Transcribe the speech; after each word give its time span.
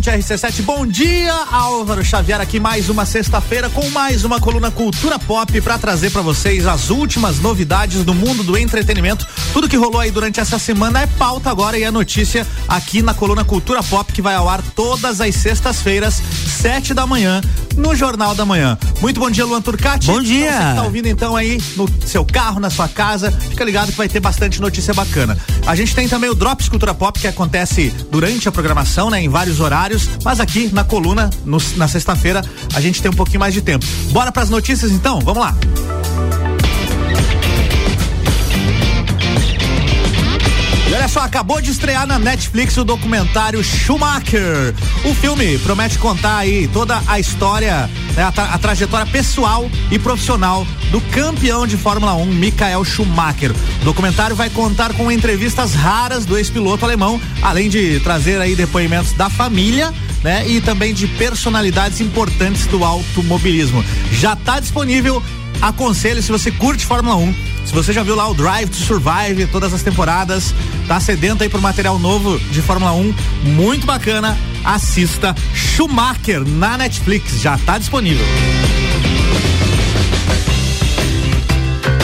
ouvinte 0.00 0.10
RC7, 0.10 0.62
bom 0.62 0.86
dia. 0.86 1.34
Álvaro 1.50 2.02
Xavier 2.02 2.40
aqui 2.40 2.58
mais 2.58 2.88
uma 2.88 3.04
sexta-feira 3.04 3.68
com 3.68 3.86
mais 3.90 4.24
uma 4.24 4.40
coluna 4.40 4.70
Cultura 4.70 5.18
Pop 5.18 5.60
para 5.60 5.76
trazer 5.76 6.10
para 6.10 6.22
vocês 6.22 6.66
as 6.66 6.88
últimas 6.88 7.38
novidades 7.38 8.02
do 8.02 8.14
mundo 8.14 8.42
do 8.42 8.56
entretenimento. 8.56 9.26
Tudo 9.52 9.68
que 9.68 9.76
rolou 9.76 10.00
aí 10.00 10.10
durante 10.10 10.40
essa 10.40 10.58
semana 10.58 11.02
é 11.02 11.06
pauta 11.06 11.50
agora 11.50 11.78
e 11.78 11.82
é 11.82 11.90
notícia 11.90 12.46
aqui 12.66 13.02
na 13.02 13.12
coluna 13.12 13.44
Cultura 13.44 13.82
Pop 13.82 14.10
que 14.10 14.22
vai 14.22 14.34
ao 14.34 14.48
ar 14.48 14.62
todas 14.74 15.20
as 15.20 15.34
sextas-feiras, 15.34 16.22
sete 16.46 16.94
da 16.94 17.06
manhã, 17.06 17.42
no 17.80 17.96
Jornal 17.96 18.34
da 18.34 18.44
Manhã. 18.44 18.78
Muito 19.00 19.18
bom 19.18 19.30
dia, 19.30 19.44
Luan 19.44 19.62
Turcati. 19.62 20.06
Bom 20.06 20.20
dia. 20.20 20.46
Então, 20.46 20.60
você 20.60 20.68
que 20.68 20.74
tá 20.76 20.82
ouvindo 20.82 21.08
então 21.08 21.36
aí 21.36 21.58
no 21.76 21.88
seu 22.06 22.24
carro, 22.24 22.60
na 22.60 22.70
sua 22.70 22.86
casa, 22.88 23.32
fica 23.32 23.64
ligado 23.64 23.90
que 23.90 23.98
vai 23.98 24.08
ter 24.08 24.20
bastante 24.20 24.60
notícia 24.60 24.92
bacana. 24.92 25.36
A 25.66 25.74
gente 25.74 25.94
tem 25.94 26.06
também 26.06 26.30
o 26.30 26.34
Drops 26.34 26.68
Cultura 26.68 26.94
Pop 26.94 27.18
que 27.18 27.26
acontece 27.26 27.92
durante 28.10 28.48
a 28.48 28.52
programação, 28.52 29.10
né, 29.10 29.20
em 29.22 29.28
vários 29.28 29.60
horários, 29.60 30.08
mas 30.22 30.40
aqui 30.40 30.70
na 30.72 30.84
coluna, 30.84 31.30
no, 31.44 31.58
na 31.76 31.88
sexta-feira, 31.88 32.44
a 32.74 32.80
gente 32.80 33.00
tem 33.00 33.10
um 33.10 33.14
pouquinho 33.14 33.40
mais 33.40 33.54
de 33.54 33.62
tempo. 33.62 33.84
Bora 34.10 34.30
para 34.30 34.42
as 34.42 34.50
notícias 34.50 34.92
então? 34.92 35.20
Vamos 35.20 35.40
lá. 35.42 35.56
Só, 41.10 41.20
acabou 41.20 41.60
de 41.60 41.72
estrear 41.72 42.06
na 42.06 42.20
Netflix 42.20 42.76
o 42.76 42.84
documentário 42.84 43.64
Schumacher. 43.64 44.72
O 45.04 45.12
filme 45.12 45.58
promete 45.58 45.98
contar 45.98 46.38
aí 46.38 46.68
toda 46.68 47.02
a 47.04 47.18
história, 47.18 47.90
né, 48.14 48.22
a, 48.22 48.30
tra 48.30 48.44
a, 48.44 48.58
trajetória 48.58 49.06
pessoal 49.06 49.68
e 49.90 49.98
profissional 49.98 50.64
do 50.92 51.00
campeão 51.00 51.66
de 51.66 51.76
Fórmula 51.76 52.14
1, 52.14 52.26
Michael 52.26 52.84
Schumacher. 52.84 53.50
O 53.82 53.84
documentário 53.84 54.36
vai 54.36 54.50
contar 54.50 54.92
com 54.94 55.10
entrevistas 55.10 55.74
raras 55.74 56.24
do 56.24 56.38
ex-piloto 56.38 56.84
alemão, 56.84 57.20
além 57.42 57.68
de 57.68 57.98
trazer 58.00 58.40
aí 58.40 58.54
depoimentos 58.54 59.12
da 59.12 59.28
família 59.28 59.92
né? 60.22 60.46
E 60.46 60.60
também 60.60 60.92
de 60.92 61.08
personalidades 61.08 61.98
importantes 62.00 62.66
do 62.66 62.84
automobilismo. 62.84 63.82
Já 64.12 64.34
está 64.34 64.60
disponível. 64.60 65.22
Aconselho 65.62 66.22
se 66.22 66.30
você 66.30 66.50
curte 66.50 66.86
Fórmula 66.86 67.16
1, 67.16 67.34
se 67.64 67.72
você 67.72 67.92
já 67.92 68.02
viu 68.02 68.14
lá 68.14 68.28
o 68.28 68.34
Drive 68.34 68.68
to 68.68 68.76
Survive, 68.76 69.46
todas 69.46 69.72
as 69.72 69.82
temporadas, 69.82 70.54
tá 70.88 70.98
sedento 71.00 71.42
aí 71.42 71.48
pro 71.48 71.60
material 71.60 71.98
novo 71.98 72.38
de 72.38 72.60
Fórmula 72.62 72.92
1, 72.92 73.14
muito 73.44 73.86
bacana. 73.86 74.36
Assista 74.64 75.34
Schumacher 75.54 76.44
na 76.44 76.76
Netflix, 76.76 77.40
já 77.40 77.56
tá 77.58 77.78
disponível. 77.78 78.26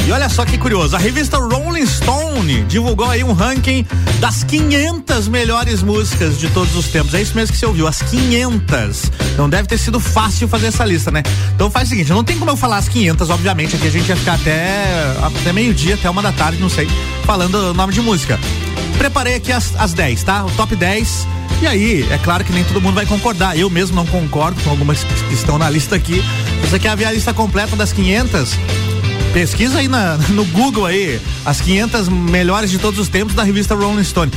E 0.07 0.13
olha 0.13 0.29
só 0.29 0.45
que 0.45 0.57
curioso, 0.57 0.95
a 0.95 1.01
revista 1.01 1.37
Rolling 1.37 1.85
Stone 1.85 2.63
divulgou 2.69 3.11
aí 3.11 3.25
um 3.25 3.33
ranking 3.33 3.85
das 4.21 4.45
500 4.45 5.27
melhores 5.27 5.83
músicas 5.83 6.39
de 6.39 6.49
todos 6.51 6.77
os 6.77 6.87
tempos. 6.87 7.13
É 7.13 7.21
isso 7.21 7.35
mesmo 7.35 7.53
que 7.53 7.59
você 7.59 7.67
ouviu, 7.67 7.89
as 7.89 8.03
500. 8.03 9.11
Não 9.37 9.51
deve 9.51 9.67
ter 9.67 9.77
sido 9.79 9.99
fácil 9.99 10.47
fazer 10.47 10.69
essa 10.69 10.85
lista, 10.85 11.11
né? 11.11 11.25
Então 11.57 11.69
faz 11.69 11.89
o 11.89 11.91
seguinte, 11.91 12.11
não 12.11 12.23
tem 12.23 12.39
como 12.39 12.53
eu 12.53 12.57
falar 12.57 12.77
as 12.77 12.89
500, 12.89 13.31
obviamente, 13.31 13.75
aqui 13.75 13.89
a 13.89 13.91
gente 13.91 14.09
ia 14.09 14.17
ficar 14.17 14.35
até 14.35 15.17
até 15.21 15.53
meio-dia, 15.53 15.95
até 15.95 16.09
uma 16.09 16.23
da 16.23 16.31
tarde, 16.31 16.61
não 16.61 16.71
sei, 16.71 16.89
falando 17.25 17.57
o 17.57 17.75
nome 17.75 17.93
de 17.93 18.01
música. 18.01 18.39
Preparei 18.99 19.35
aqui 19.35 19.51
as, 19.51 19.75
as 19.77 19.93
10, 19.93 20.23
tá? 20.23 20.45
O 20.45 20.51
top 20.53 20.77
10 20.77 21.27
e 21.63 21.67
aí, 21.67 22.07
é 22.11 22.19
claro 22.19 22.45
que 22.45 22.53
nem 22.53 22.63
todo 22.63 22.81
mundo 22.81 22.95
vai 22.95 23.07
concordar. 23.07 23.59
Eu 23.59 23.69
mesmo 23.69 23.97
não 23.97 24.07
concordo 24.07 24.61
com 24.63 24.71
algumas 24.71 25.03
que 25.03 25.35
estão 25.35 25.59
na 25.59 25.69
lista 25.71 25.97
aqui. 25.97 26.23
Você 26.61 26.79
quer 26.79 26.95
ver 26.97 27.07
a 27.07 27.13
lista 27.13 27.33
completa 27.33 27.75
das 27.75 27.93
500? 27.93 28.86
Pesquisa 29.37 29.81
aí 29.81 29.87
na, 29.87 30.17
no 30.31 30.47
Google 30.47 30.87
aí, 30.87 31.21
as 31.45 31.61
500 31.61 32.09
melhores 32.09 32.71
de 32.71 32.79
todos 32.79 32.99
os 32.99 33.07
tempos 33.07 33.35
da 33.35 33.43
revista 33.43 33.75
Rolling 33.75 34.03
Stone. 34.03 34.33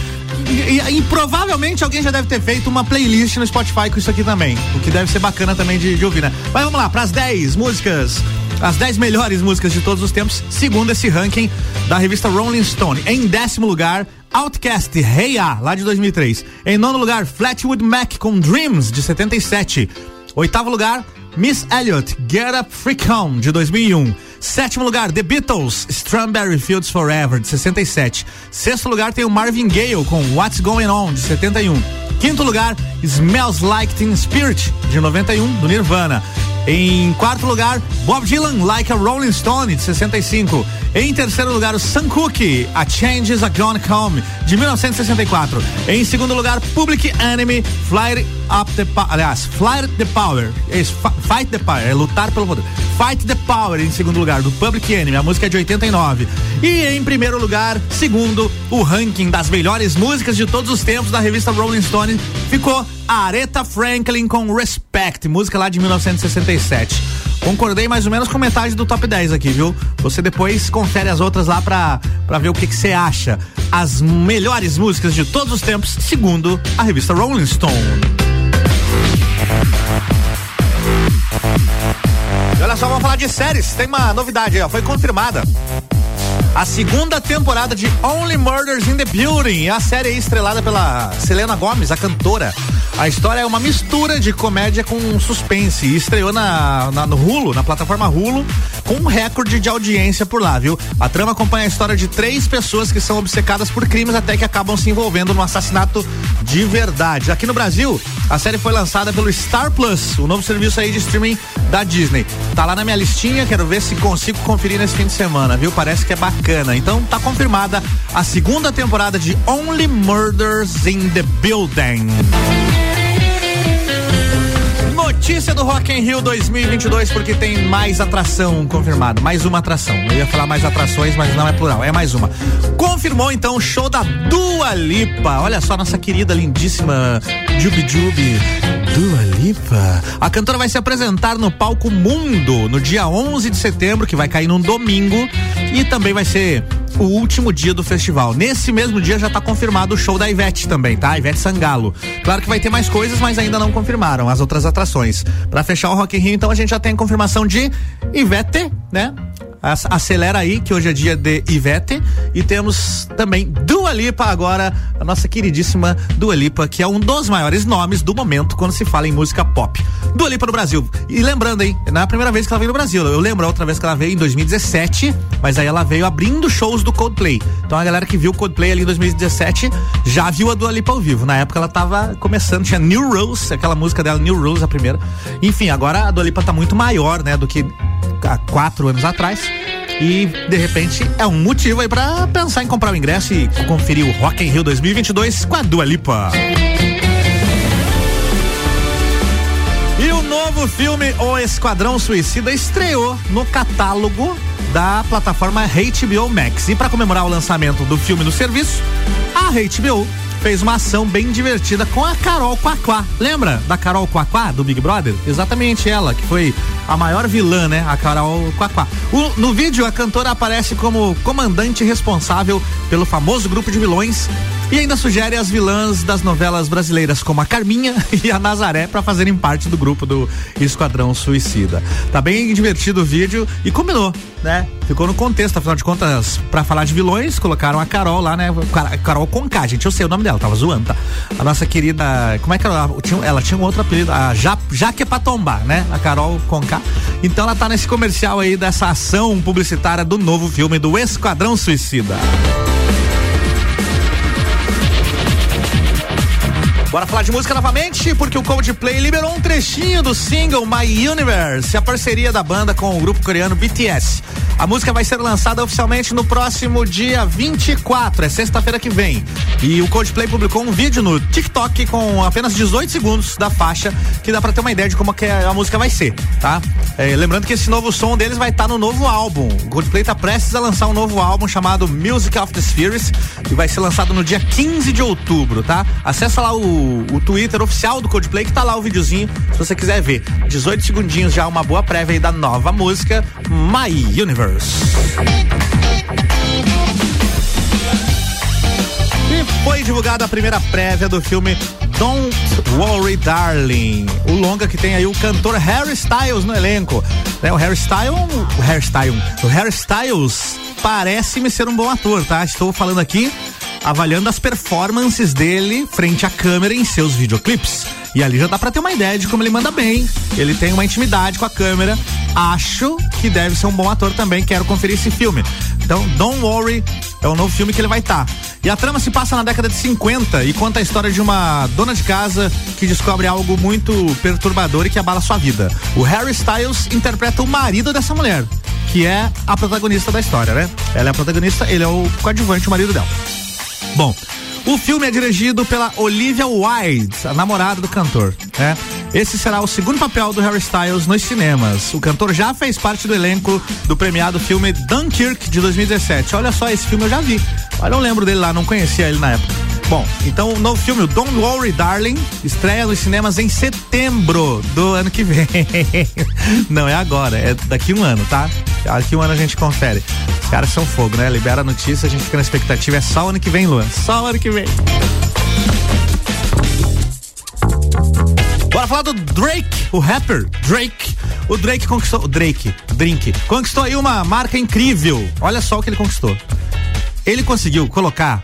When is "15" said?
284.42-284.92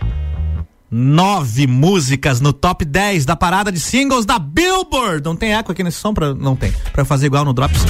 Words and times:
nove 0.92 1.66
músicas 1.66 2.40
no 2.42 2.54
top 2.54 2.86
10 2.86 3.26
da 3.26 3.36
parada 3.36 3.72
de 3.72 3.80
singles 3.80 4.24
da 4.24 4.38
Billboard. 4.38 5.26
Não 5.26 5.36
tem 5.36 5.56
eco 5.56 5.72
aqui 5.72 5.84
nesse 5.84 5.98
som? 5.98 6.14
Pra, 6.14 6.36
não 6.36 6.56
tem. 6.56 6.72
Pra 6.94 7.04
fazer 7.04 7.26
igual 7.26 7.44
no 7.44 7.52
Drops. 7.52 7.82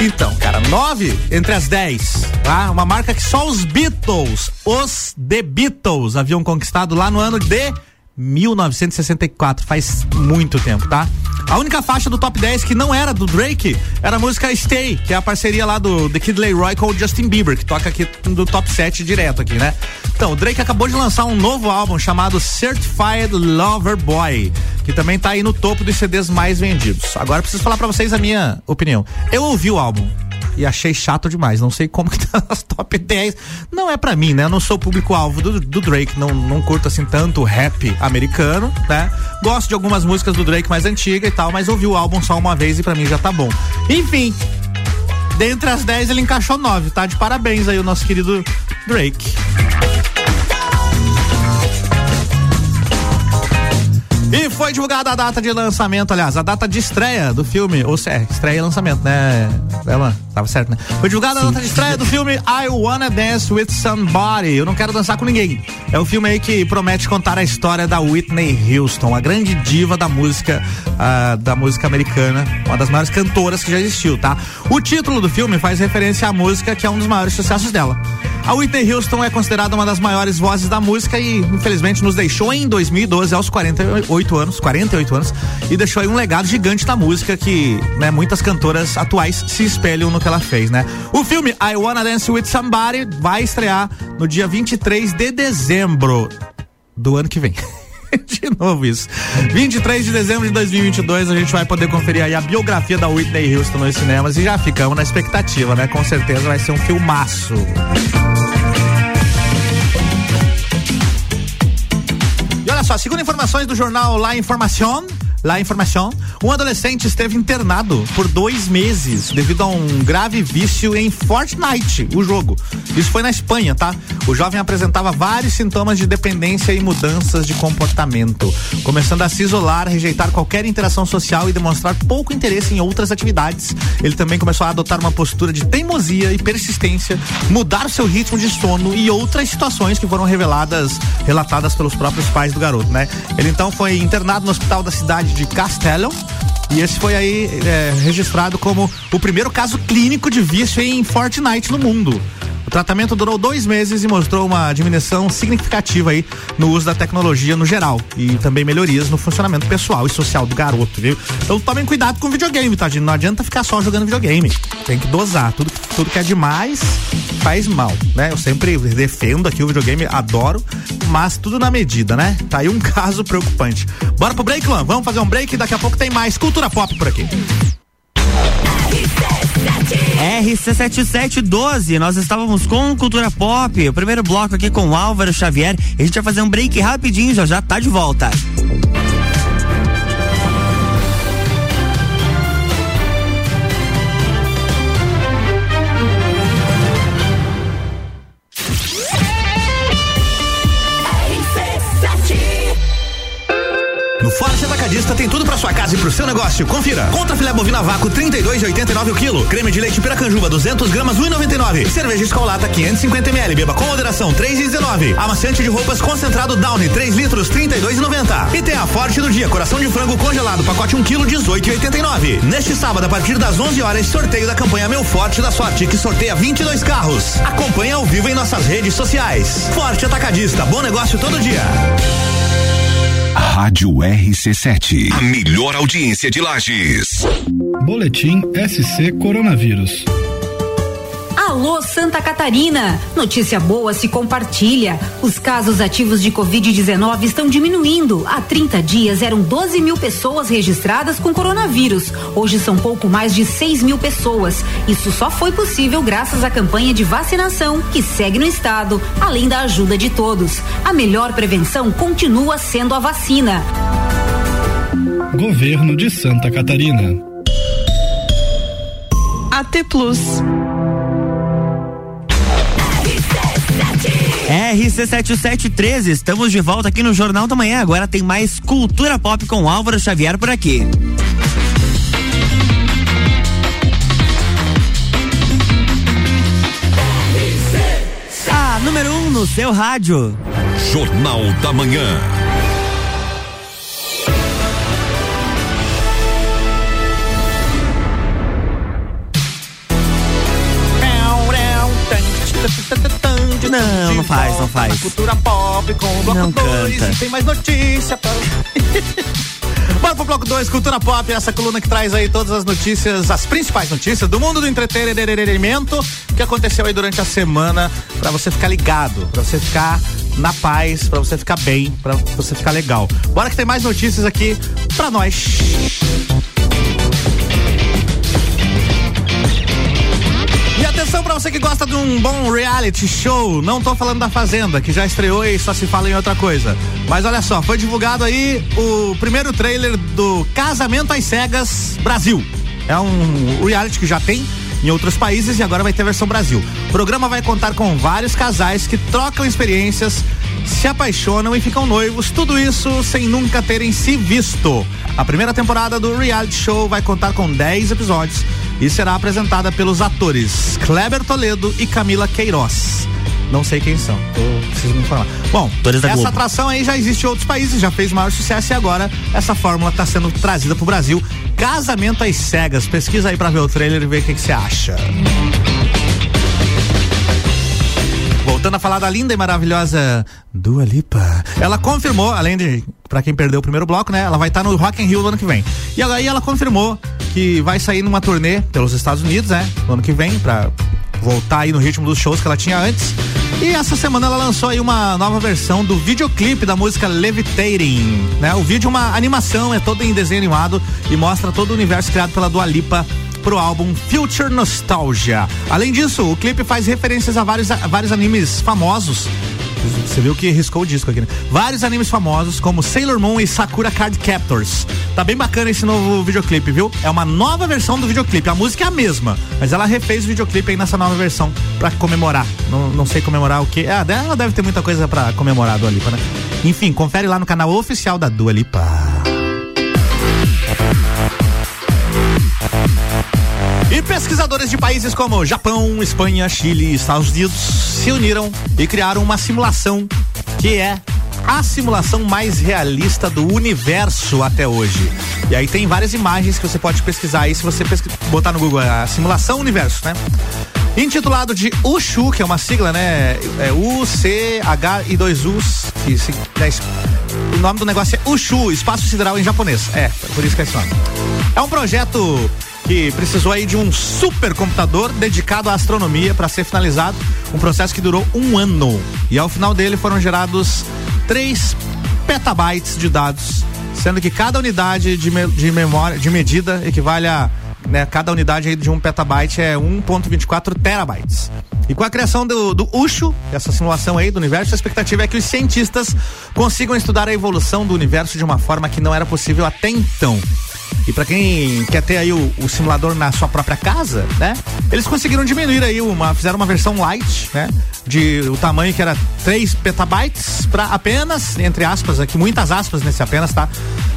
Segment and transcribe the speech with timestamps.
[0.00, 2.70] Então, cara, nove entre as dez, tá?
[2.70, 7.74] Uma marca que só os Beatles, os The Beatles, haviam conquistado lá no ano de
[8.16, 11.06] 1964, faz muito tempo, tá?
[11.48, 14.96] A única faixa do top 10 que não era do Drake era a música Stay,
[14.96, 17.88] que é a parceria lá do The Kid Leroy com o Justin Bieber, que toca
[17.88, 19.72] aqui do top 7 direto aqui, né?
[20.14, 24.52] Então, o Drake acabou de lançar um novo álbum chamado Certified Lover Boy,
[24.84, 27.16] que também tá aí no topo dos CDs mais vendidos.
[27.16, 29.04] Agora preciso falar para vocês a minha opinião.
[29.30, 30.08] Eu ouvi o álbum,
[30.56, 31.60] e achei chato demais.
[31.60, 33.36] Não sei como que tá nas top 10.
[33.70, 34.44] Não é para mim, né?
[34.44, 39.10] Eu não sou público-alvo do, do, Drake, não, não curto assim tanto rap americano, né?
[39.42, 42.36] Gosto de algumas músicas do Drake mais antiga e tal, mas ouvi o álbum só
[42.38, 43.48] uma vez e para mim já tá bom.
[43.88, 44.34] Enfim,
[45.38, 47.06] dentre as 10 ele encaixou 9, tá?
[47.06, 48.44] De parabéns aí o nosso querido
[48.86, 49.34] Drake.
[54.32, 57.96] E foi divulgada a data de lançamento, aliás, a data de estreia do filme, ou
[57.96, 59.48] seja, é, estreia e lançamento, né?
[59.86, 60.76] Ela tava certo, né?
[61.00, 61.46] Foi divulgada Sim.
[61.46, 64.54] a data de estreia do filme I Wanna Dance with Somebody.
[64.54, 65.62] Eu não quero dançar com ninguém.
[65.92, 69.54] É o um filme aí que promete contar a história da Whitney Houston, a grande
[69.54, 74.36] diva da música uh, da música americana, uma das maiores cantoras que já existiu, tá?
[74.68, 78.00] O título do filme faz referência à música que é um dos maiores sucessos dela.
[78.46, 82.52] A Whitney Houston é considerada uma das maiores vozes da música e infelizmente nos deixou
[82.52, 85.34] em 2012 aos 48 anos, 48 anos,
[85.68, 90.12] e deixou aí um legado gigante da música que, né, muitas cantoras atuais se espelham
[90.12, 90.86] no que ela fez, né?
[91.12, 96.28] O filme I Wanna Dance with Somebody vai estrear no dia 23 de dezembro
[96.96, 97.52] do ano que vem.
[98.26, 99.08] de novo isso.
[99.52, 103.56] 23 de dezembro de 2022 a gente vai poder conferir aí a biografia da Whitney
[103.56, 105.86] Houston nos cinemas e já ficamos na expectativa, né?
[105.86, 107.54] Com certeza vai ser um filmaço.
[112.66, 115.06] E olha só, segundo informações do jornal La Información,
[115.46, 116.12] La Informação,
[116.42, 122.24] um adolescente esteve internado por dois meses devido a um grave vício em Fortnite, o
[122.24, 122.56] jogo.
[122.96, 123.94] Isso foi na Espanha, tá?
[124.26, 129.88] O jovem apresentava vários sintomas de dependência e mudanças de comportamento, começando a se isolar,
[129.88, 133.72] rejeitar qualquer interação social e demonstrar pouco interesse em outras atividades.
[134.02, 138.50] Ele também começou a adotar uma postura de teimosia e persistência, mudar seu ritmo de
[138.50, 143.08] sono e outras situações que foram reveladas, relatadas pelos próprios pais do garoto, né?
[143.38, 146.10] Ele então foi internado no hospital da cidade de Castellon.
[146.70, 151.70] E esse foi aí é, registrado como o primeiro caso clínico de vício em Fortnite
[151.70, 152.20] no mundo.
[152.66, 156.24] O tratamento durou dois meses e mostrou uma diminuição significativa aí
[156.58, 160.54] no uso da tecnologia no geral e também melhorias no funcionamento pessoal e social do
[160.54, 161.16] garoto, viu?
[161.44, 163.02] Então tomem cuidado com videogame, tá, gente?
[163.02, 164.52] Não adianta ficar só jogando videogame.
[164.84, 165.52] Tem que dosar.
[165.52, 166.80] Tudo, tudo que é demais
[167.40, 168.32] faz mal, né?
[168.32, 170.62] Eu sempre defendo aqui o videogame, adoro,
[171.08, 172.36] mas tudo na medida, né?
[172.50, 173.86] Tá aí um caso preocupante.
[174.18, 174.82] Bora pro break, Luan?
[174.82, 177.26] Vamos fazer um break e daqui a pouco tem mais cultura pop por aqui.
[180.42, 185.76] RC7712, nós estávamos com Cultura Pop, o primeiro bloco aqui com Álvaro Xavier.
[185.98, 188.30] A gente vai fazer um break rapidinho, já já tá de volta.
[204.86, 206.64] Atacadista tem tudo para sua casa e pro seu negócio.
[206.64, 207.08] Confira.
[207.10, 209.44] Contra filé bovina vácuo 32,89 o quilo.
[209.46, 211.90] Creme de leite Piracanjuba 200 gramas 1,99.
[211.90, 213.56] Cerveja Escolata 550 ml.
[213.56, 215.18] Beba com moderação 3,19.
[215.18, 218.54] Amaciante de roupas concentrado Downy 3 litros 32,90.
[218.54, 222.44] E tem a Forte do dia coração de frango congelado pacote 1 quilo 18,89.
[222.44, 225.98] Neste sábado a partir das 11 horas sorteio da campanha Meu Forte da Sorte que
[225.98, 227.40] sorteia 22 carros.
[227.40, 229.68] Acompanhe ao vivo em nossas redes sociais.
[229.74, 230.64] Forte Atacadista.
[230.64, 231.62] Bom negócio todo dia.
[233.38, 235.12] Rádio RC7.
[235.12, 237.26] A melhor audiência de Lages.
[237.84, 240.06] Boletim SC Coronavírus.
[241.56, 243.00] Alô Santa Catarina!
[243.16, 245.00] Notícia boa se compartilha.
[245.22, 248.26] Os casos ativos de Covid-19 estão diminuindo.
[248.28, 252.12] Há 30 dias eram 12 mil pessoas registradas com coronavírus.
[252.34, 254.62] Hoje são pouco mais de 6 mil pessoas.
[254.86, 259.60] Isso só foi possível graças à campanha de vacinação que segue no estado, além da
[259.60, 260.60] ajuda de todos.
[260.84, 263.64] A melhor prevenção continua sendo a vacina.
[265.34, 267.18] Governo de Santa Catarina.
[269.50, 270.18] AT Plus.
[274.46, 277.80] RC7713, estamos de volta aqui no Jornal da Manhã.
[277.80, 280.86] Agora tem mais Cultura Pop com Álvaro Xavier por aqui.
[288.76, 290.36] A número 1 um no seu rádio.
[290.92, 292.20] Jornal da Manhã.
[303.70, 305.00] Não, não faz, não faz.
[305.00, 308.30] Cultura pop com o bloco 2 tem mais notícia pra...
[310.00, 313.46] Bora pro bloco 2, Cultura Pop, essa coluna que traz aí todas as notícias, as
[313.46, 315.98] principais notícias do mundo do entretenimento
[316.36, 320.00] que aconteceu aí durante a semana, para você ficar ligado, para você ficar
[320.36, 323.08] na paz, para você ficar bem, para você ficar legal.
[323.30, 324.56] Bora que tem mais notícias aqui
[324.96, 325.34] para nós.
[331.06, 333.62] Atenção para você que gosta de um bom reality show.
[333.62, 336.76] Não tô falando da Fazenda, que já estreou e só se fala em outra coisa.
[337.08, 342.44] Mas olha só, foi divulgado aí o primeiro trailer do Casamento às Cegas Brasil.
[342.88, 344.44] É um reality que já tem
[344.82, 346.60] em outros países e agora vai ter versão Brasil.
[346.88, 350.24] O programa vai contar com vários casais que trocam experiências
[350.66, 354.84] se apaixonam e ficam noivos, tudo isso sem nunca terem se visto.
[355.16, 358.44] A primeira temporada do reality show vai contar com 10 episódios
[358.80, 363.08] e será apresentada pelos atores Kleber Toledo e Camila Queiroz.
[363.50, 365.26] Não sei quem são, tô, preciso me informar.
[365.52, 365.70] Bom,
[366.10, 369.54] essa atração aí já existe em outros países, já fez maior sucesso e agora essa
[369.54, 371.22] fórmula está sendo trazida pro Brasil.
[371.56, 372.86] Casamento às cegas.
[372.86, 374.96] Pesquisa aí para ver o trailer e ver o que você acha.
[378.44, 381.44] Voltando a falar da linda e maravilhosa Dua Lipa.
[381.60, 382.84] Ela confirmou, além de,
[383.16, 384.20] para quem perdeu o primeiro bloco, né?
[384.20, 385.64] Ela vai estar tá no Rock in Rio no ano que vem.
[385.96, 386.98] E aí ela confirmou
[387.32, 389.66] que vai sair numa turnê pelos Estados Unidos, né?
[389.86, 390.70] No ano que vem, para
[391.22, 393.14] voltar aí no ritmo dos shows que ela tinha antes.
[393.62, 398.54] E essa semana ela lançou aí uma nova versão do videoclipe da música Levitating, né?
[398.54, 402.12] O vídeo é uma animação, é todo em desenho animado e mostra todo o universo
[402.12, 403.06] criado pela Dua Lipa
[403.42, 405.48] pro álbum Future Nostalgia.
[405.70, 409.26] Além disso, o clipe faz referências a vários, a vários animes famosos
[409.88, 411.26] você viu que riscou o disco aqui, né?
[411.50, 414.86] Vários animes famosos, como Sailor Moon e Sakura Card Captors.
[415.14, 416.90] Tá bem bacana esse novo videoclipe, viu?
[417.02, 418.48] É uma nova versão do videoclipe.
[418.48, 421.90] A música é a mesma, mas ela refez o videoclipe aí nessa nova versão para
[421.92, 422.46] comemorar.
[422.70, 423.80] Não, não sei comemorar o que.
[423.80, 426.18] É, ela deve ter muita coisa para comemorar a Dua Lipa, né?
[426.64, 429.15] Enfim, confere lá no canal oficial da Dua Lipa.
[434.06, 439.36] Pesquisadores de países como Japão, Espanha, Chile e Estados Unidos se uniram e criaram uma
[439.36, 440.06] simulação
[440.58, 440.96] que é
[441.46, 445.10] a simulação mais realista do universo até hoje.
[445.50, 447.84] E aí tem várias imagens que você pode pesquisar aí se você
[448.30, 450.14] botar no Google a simulação universo, né?
[450.96, 453.36] Intitulado de USHU, que é uma sigla, né?
[453.60, 455.92] É U, C, H e dois U's.
[456.04, 456.14] Que,
[456.58, 456.70] né,
[457.54, 459.90] o nome do negócio é USHU, Espaço Sideral em japonês.
[459.94, 460.90] É, por isso que é esse nome.
[461.54, 462.50] É um projeto
[462.86, 467.16] que precisou aí de um supercomputador dedicado à astronomia para ser finalizado,
[467.52, 469.00] um processo que durou um ano.
[469.30, 470.84] E ao final dele foram gerados
[471.26, 471.76] 3
[472.26, 473.64] petabytes de dados,
[473.94, 477.50] sendo que cada unidade de, me, de memória, de medida equivale a
[477.88, 481.50] né, cada unidade de um petabyte é 1.24 terabytes.
[481.88, 485.28] E com a criação do, do USHO, essa simulação aí do universo, a expectativa é
[485.28, 486.14] que os cientistas
[486.52, 490.40] consigam estudar a evolução do universo de uma forma que não era possível até então.
[491.06, 494.54] E para quem quer ter aí o, o, simulador na sua própria casa, né?
[494.90, 497.68] Eles conseguiram diminuir aí uma, fizeram uma versão light, né?
[498.04, 503.22] De o tamanho que era 3 petabytes para apenas, entre aspas, aqui muitas aspas nesse
[503.22, 503.68] apenas, tá?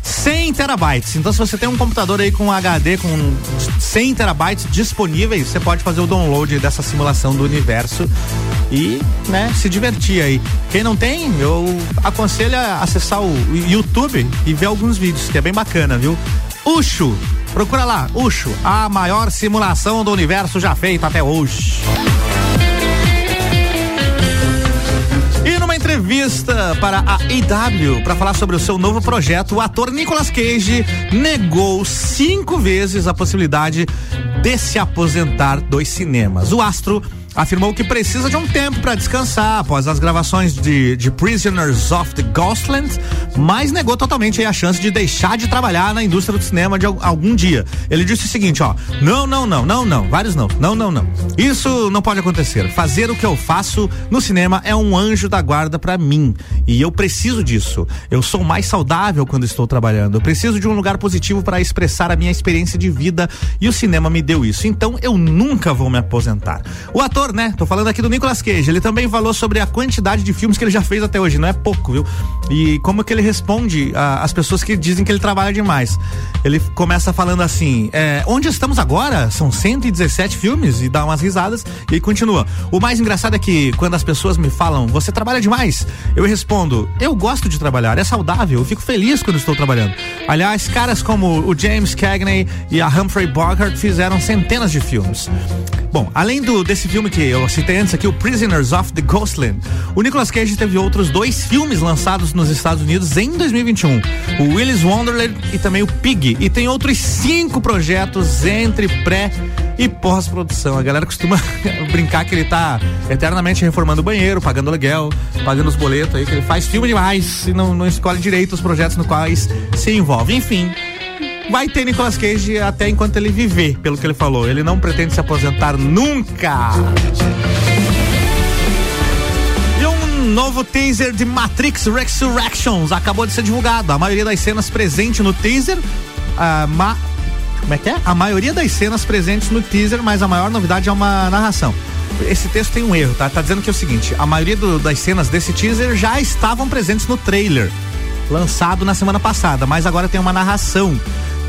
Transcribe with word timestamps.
100 0.01 0.53
terabytes. 0.53 1.15
Então 1.15 1.31
se 1.31 1.38
você 1.38 1.57
tem 1.57 1.69
um 1.69 1.77
computador 1.77 2.19
aí 2.21 2.32
com 2.32 2.51
HD 2.51 2.97
com 2.97 3.34
100 3.79 4.15
terabytes 4.15 4.65
disponíveis, 4.71 5.47
você 5.47 5.60
pode 5.60 5.84
fazer 5.84 6.01
o 6.01 6.08
download 6.08 6.58
dessa 6.58 6.82
simulação 6.82 7.36
do 7.36 7.43
universo 7.43 8.10
e, 8.71 9.01
né, 9.27 9.51
se 9.55 9.69
divertir 9.69 10.21
aí. 10.21 10.41
Quem 10.71 10.84
não 10.84 10.95
tem, 10.95 11.32
eu 11.39 11.65
aconselho 12.03 12.58
a 12.58 12.82
acessar 12.82 13.21
o 13.21 13.34
YouTube 13.67 14.27
e 14.45 14.53
ver 14.53 14.67
alguns 14.67 14.97
vídeos, 14.97 15.29
que 15.29 15.38
é 15.38 15.41
bem 15.41 15.53
bacana, 15.53 15.97
viu? 15.97 16.17
Ucho. 16.69 17.17
Procura 17.51 17.84
lá, 17.84 18.08
Ucho, 18.13 18.53
a 18.63 18.88
maior 18.88 19.32
simulação 19.32 20.03
do 20.03 20.12
universo 20.12 20.60
já 20.60 20.75
feita 20.75 21.08
até 21.08 21.21
hoje. 21.21 21.82
E 25.43 25.58
numa 25.58 25.75
entrevista 25.75 26.77
para 26.79 27.03
a 27.08 27.17
EW 27.23 28.03
para 28.03 28.15
falar 28.15 28.36
sobre 28.36 28.55
o 28.55 28.60
seu 28.60 28.77
novo 28.77 29.01
projeto, 29.01 29.55
o 29.55 29.62
ator 29.62 29.91
Nicolas 29.91 30.29
Cage 30.29 30.86
negou 31.12 31.84
cinco 31.84 32.60
vezes 32.60 33.08
a 33.08 33.15
possibilidade 33.15 33.88
de 34.43 34.58
se 34.58 34.77
aposentar 34.77 35.60
dos 35.60 35.88
cinemas. 35.88 36.51
O 36.51 36.62
astro 36.62 37.01
afirmou 37.35 37.73
que 37.73 37.83
precisa 37.83 38.29
de 38.29 38.35
um 38.35 38.47
tempo 38.47 38.79
para 38.79 38.95
descansar 38.95 39.59
após 39.59 39.87
as 39.87 39.99
gravações 39.99 40.53
de, 40.53 40.95
de 40.95 41.11
Prisoners 41.11 41.91
of 41.91 42.13
the 42.15 42.21
Ghostland, 42.21 42.99
mas 43.37 43.71
negou 43.71 43.95
totalmente 43.95 44.43
a 44.43 44.53
chance 44.53 44.79
de 44.79 44.91
deixar 44.91 45.37
de 45.37 45.47
trabalhar 45.47 45.93
na 45.93 46.03
indústria 46.03 46.37
do 46.37 46.43
cinema 46.43 46.77
de 46.77 46.85
algum 46.85 47.35
dia. 47.35 47.65
Ele 47.89 48.03
disse 48.03 48.25
o 48.25 48.27
seguinte, 48.27 48.63
ó, 48.63 48.75
não, 49.01 49.25
não, 49.25 49.45
não, 49.45 49.65
não, 49.65 49.85
não, 49.85 50.09
vários 50.09 50.35
não, 50.35 50.47
não, 50.59 50.75
não, 50.75 50.91
não. 50.91 51.07
Isso 51.37 51.89
não 51.89 52.01
pode 52.01 52.19
acontecer. 52.19 52.69
Fazer 52.71 53.09
o 53.09 53.15
que 53.15 53.25
eu 53.25 53.35
faço 53.35 53.89
no 54.09 54.21
cinema 54.21 54.61
é 54.63 54.75
um 54.75 54.97
anjo 54.97 55.29
da 55.29 55.41
guarda 55.41 55.77
para 55.77 55.97
mim 55.97 56.35
e 56.67 56.81
eu 56.81 56.91
preciso 56.91 57.43
disso. 57.43 57.87
Eu 58.09 58.21
sou 58.21 58.43
mais 58.43 58.65
saudável 58.65 59.25
quando 59.25 59.43
estou 59.43 59.67
trabalhando. 59.67 60.15
Eu 60.15 60.21
preciso 60.21 60.59
de 60.59 60.67
um 60.67 60.73
lugar 60.73 60.97
positivo 60.97 61.41
para 61.41 61.61
expressar 61.61 62.11
a 62.11 62.15
minha 62.15 62.31
experiência 62.31 62.77
de 62.77 62.89
vida 62.89 63.29
e 63.59 63.67
o 63.67 63.73
cinema 63.73 64.09
me 64.09 64.21
deu 64.21 64.45
isso. 64.45 64.67
Então 64.67 64.97
eu 65.01 65.17
nunca 65.17 65.73
vou 65.73 65.89
me 65.89 65.97
aposentar. 65.97 66.61
O 66.93 67.01
ator 67.01 67.18
ator, 67.19 67.34
né? 67.34 67.53
Tô 67.58 67.65
falando 67.65 67.88
aqui 67.88 68.01
do 68.01 68.10
Nicolas 68.10 68.41
Cage. 68.41 68.69
Ele 68.69 68.79
também 68.79 69.08
falou 69.10 69.34
sobre 69.34 69.60
a 69.60 69.65
quantidade 69.65 70.23
de 70.23 70.32
filmes 70.32 70.58
que 70.58 70.63
ele 70.63 70.71
já 70.71 70.82
fez 70.82 71.03
até 71.03 71.19
hoje. 71.19 71.38
Não 71.38 71.47
é 71.47 71.53
pouco, 71.53 71.91
viu? 71.91 72.05
E 72.49 72.79
como 72.79 73.03
que 73.03 73.12
ele 73.12 73.21
responde 73.21 73.91
às 73.95 74.32
pessoas 74.32 74.63
que 74.63 74.77
dizem 74.77 75.03
que 75.03 75.12
ele 75.12 75.19
trabalha 75.19 75.51
demais. 75.51 75.99
Ele 76.45 76.60
começa 76.73 77.12
falando 77.12 77.41
assim: 77.41 77.89
é, 77.91 78.23
onde 78.25 78.47
estamos 78.47 78.79
agora? 78.79 79.29
São 79.29 79.51
117 79.51 80.38
filmes 80.38 80.82
e 80.82 80.88
dá 80.88 81.03
umas 81.03 81.21
risadas 81.21 81.65
e 81.91 81.99
continua. 81.99 82.45
O 82.71 82.79
mais 82.79 82.99
engraçado 82.99 83.36
é 83.36 83.39
que 83.39 83.73
quando 83.73 83.95
as 83.95 84.03
pessoas 84.03 84.38
me 84.38 84.49
falam, 84.49 84.88
você 84.88 85.12
trabalha 85.12 85.41
demais, 85.41 85.86
eu 86.15 86.25
respondo, 86.25 86.89
eu 87.01 87.13
gosto 87.13 87.49
de 87.49 87.60
trabalhar, 87.60 87.97
é 87.97 88.03
saudável, 88.03 88.60
eu 88.60 88.65
fico 88.65 88.82
feliz 88.82 89.21
quando 89.21 89.38
estou 89.38 89.55
trabalhando. 89.55 89.93
Aliás, 90.27 90.67
caras 90.67 91.01
como 91.01 91.39
o 91.41 91.58
James 91.58 91.93
Cagney 91.93 92.47
e 92.71 92.82
a 92.82 92.88
Humphrey 92.88 93.27
Bogart 93.27 93.75
fizeram 93.75 94.21
centenas 94.21 94.71
de 94.71 94.79
filmes. 94.79 95.29
Bom, 95.91 96.10
além 96.13 96.41
do 96.41 96.63
desse 96.63 96.88
filme 96.88 97.09
que 97.10 97.22
eu 97.22 97.48
citei 97.50 97.78
antes 97.78 97.93
aqui, 97.93 98.08
o 98.08 98.13
Prisoners 98.13 98.72
of 98.72 98.93
the 98.93 99.02
Ghostland, 99.02 99.60
o 99.95 100.02
Nicolas 100.02 100.30
Cage 100.30 100.56
teve 100.56 100.78
outros 100.78 101.10
dois 101.10 101.45
filmes 101.45 101.80
lançados 101.80 102.34
nos 102.34 102.50
Estados 102.50 102.84
Unidos 102.84 103.17
em 103.17 103.32
2021, 103.32 104.02
o 104.39 104.56
Willis 104.56 104.84
Wonderland 104.84 105.36
e 105.54 105.58
também 105.58 105.82
o 105.82 105.88
Pig, 105.88 106.38
e 106.39 106.50
tem 106.50 106.67
outros 106.67 106.98
cinco 106.98 107.60
projetos 107.60 108.45
entre 108.45 108.88
pré 109.04 109.32
e 109.78 109.88
pós-produção. 109.88 110.78
A 110.78 110.84
galera 110.84 111.06
costuma 111.06 111.41
brincar 111.91 112.26
que 112.26 112.36
ele 112.36 112.43
tá 112.43 112.80
eternamente 113.10 113.63
reformando 113.63 114.02
o 114.02 114.04
banheiro, 114.04 114.41
pagando 114.41 114.67
aluguel, 114.67 115.10
pagando 115.45 115.69
os 115.69 115.76
boletos 115.76 116.15
aí, 116.15 116.26
que 116.26 116.34
ele 116.34 116.41
faz 116.41 116.67
filme 116.67 116.88
demais 116.88 117.48
e 117.48 117.54
não, 117.54 117.74
não 117.74 117.88
escolhe 117.88 118.19
direito 118.19 118.54
os 118.54 118.62
projetos 118.62 118.98
no 118.98 119.06
quais 119.06 119.50
se 119.78 119.91
envolve. 119.91 120.36
Enfim, 120.36 120.69
vai 121.49 121.67
ter 121.67 121.83
Nicolas 121.83 122.17
Cage 122.17 122.59
até 122.59 122.88
enquanto 122.88 123.17
ele 123.17 123.29
viver, 123.29 123.77
pelo 123.79 123.97
que 123.97 124.05
ele 124.05 124.13
falou. 124.13 124.47
Ele 124.47 124.63
não 124.63 124.79
pretende 124.79 125.13
se 125.13 125.19
aposentar 125.19 125.77
nunca. 125.77 126.71
E 129.79 129.85
um 129.85 130.25
novo 130.25 130.63
teaser 130.63 131.12
de 131.12 131.25
Matrix 131.25 131.85
Resurrections 131.88 132.91
acabou 132.91 133.25
de 133.25 133.33
ser 133.33 133.43
divulgado. 133.43 133.91
A 133.91 133.97
maioria 133.97 134.23
das 134.23 134.39
cenas 134.39 134.69
presentes 134.69 135.19
no 135.21 135.33
teaser. 135.33 135.77
Uh, 135.77 136.67
ma 136.69 136.95
como 137.62 137.73
é 137.73 137.77
que 137.77 137.89
é? 137.89 137.97
A 138.05 138.15
maioria 138.15 138.53
das 138.53 138.71
cenas 138.71 139.03
presentes 139.03 139.51
no 139.51 139.62
teaser, 139.62 140.01
mas 140.01 140.23
a 140.23 140.27
maior 140.27 140.49
novidade 140.49 140.88
é 140.88 140.91
uma 140.91 141.29
narração. 141.29 141.73
esse 142.27 142.47
texto 142.47 142.71
tem 142.71 142.83
um 142.83 142.95
erro, 142.95 143.13
tá? 143.15 143.29
Tá 143.29 143.41
dizendo 143.41 143.62
que 143.62 143.69
é 143.69 143.71
o 143.71 143.75
seguinte: 143.75 144.15
a 144.17 144.25
maioria 144.25 144.55
do, 144.55 144.79
das 144.79 144.97
cenas 144.99 145.27
desse 145.27 145.51
teaser 145.51 145.95
já 145.95 146.19
estavam 146.21 146.69
presentes 146.69 147.05
no 147.05 147.17
trailer, 147.17 147.69
lançado 148.31 148.85
na 148.85 148.93
semana 148.93 149.19
passada, 149.19 149.67
mas 149.67 149.85
agora 149.85 150.07
tem 150.07 150.19
uma 150.19 150.33
narração 150.33 150.97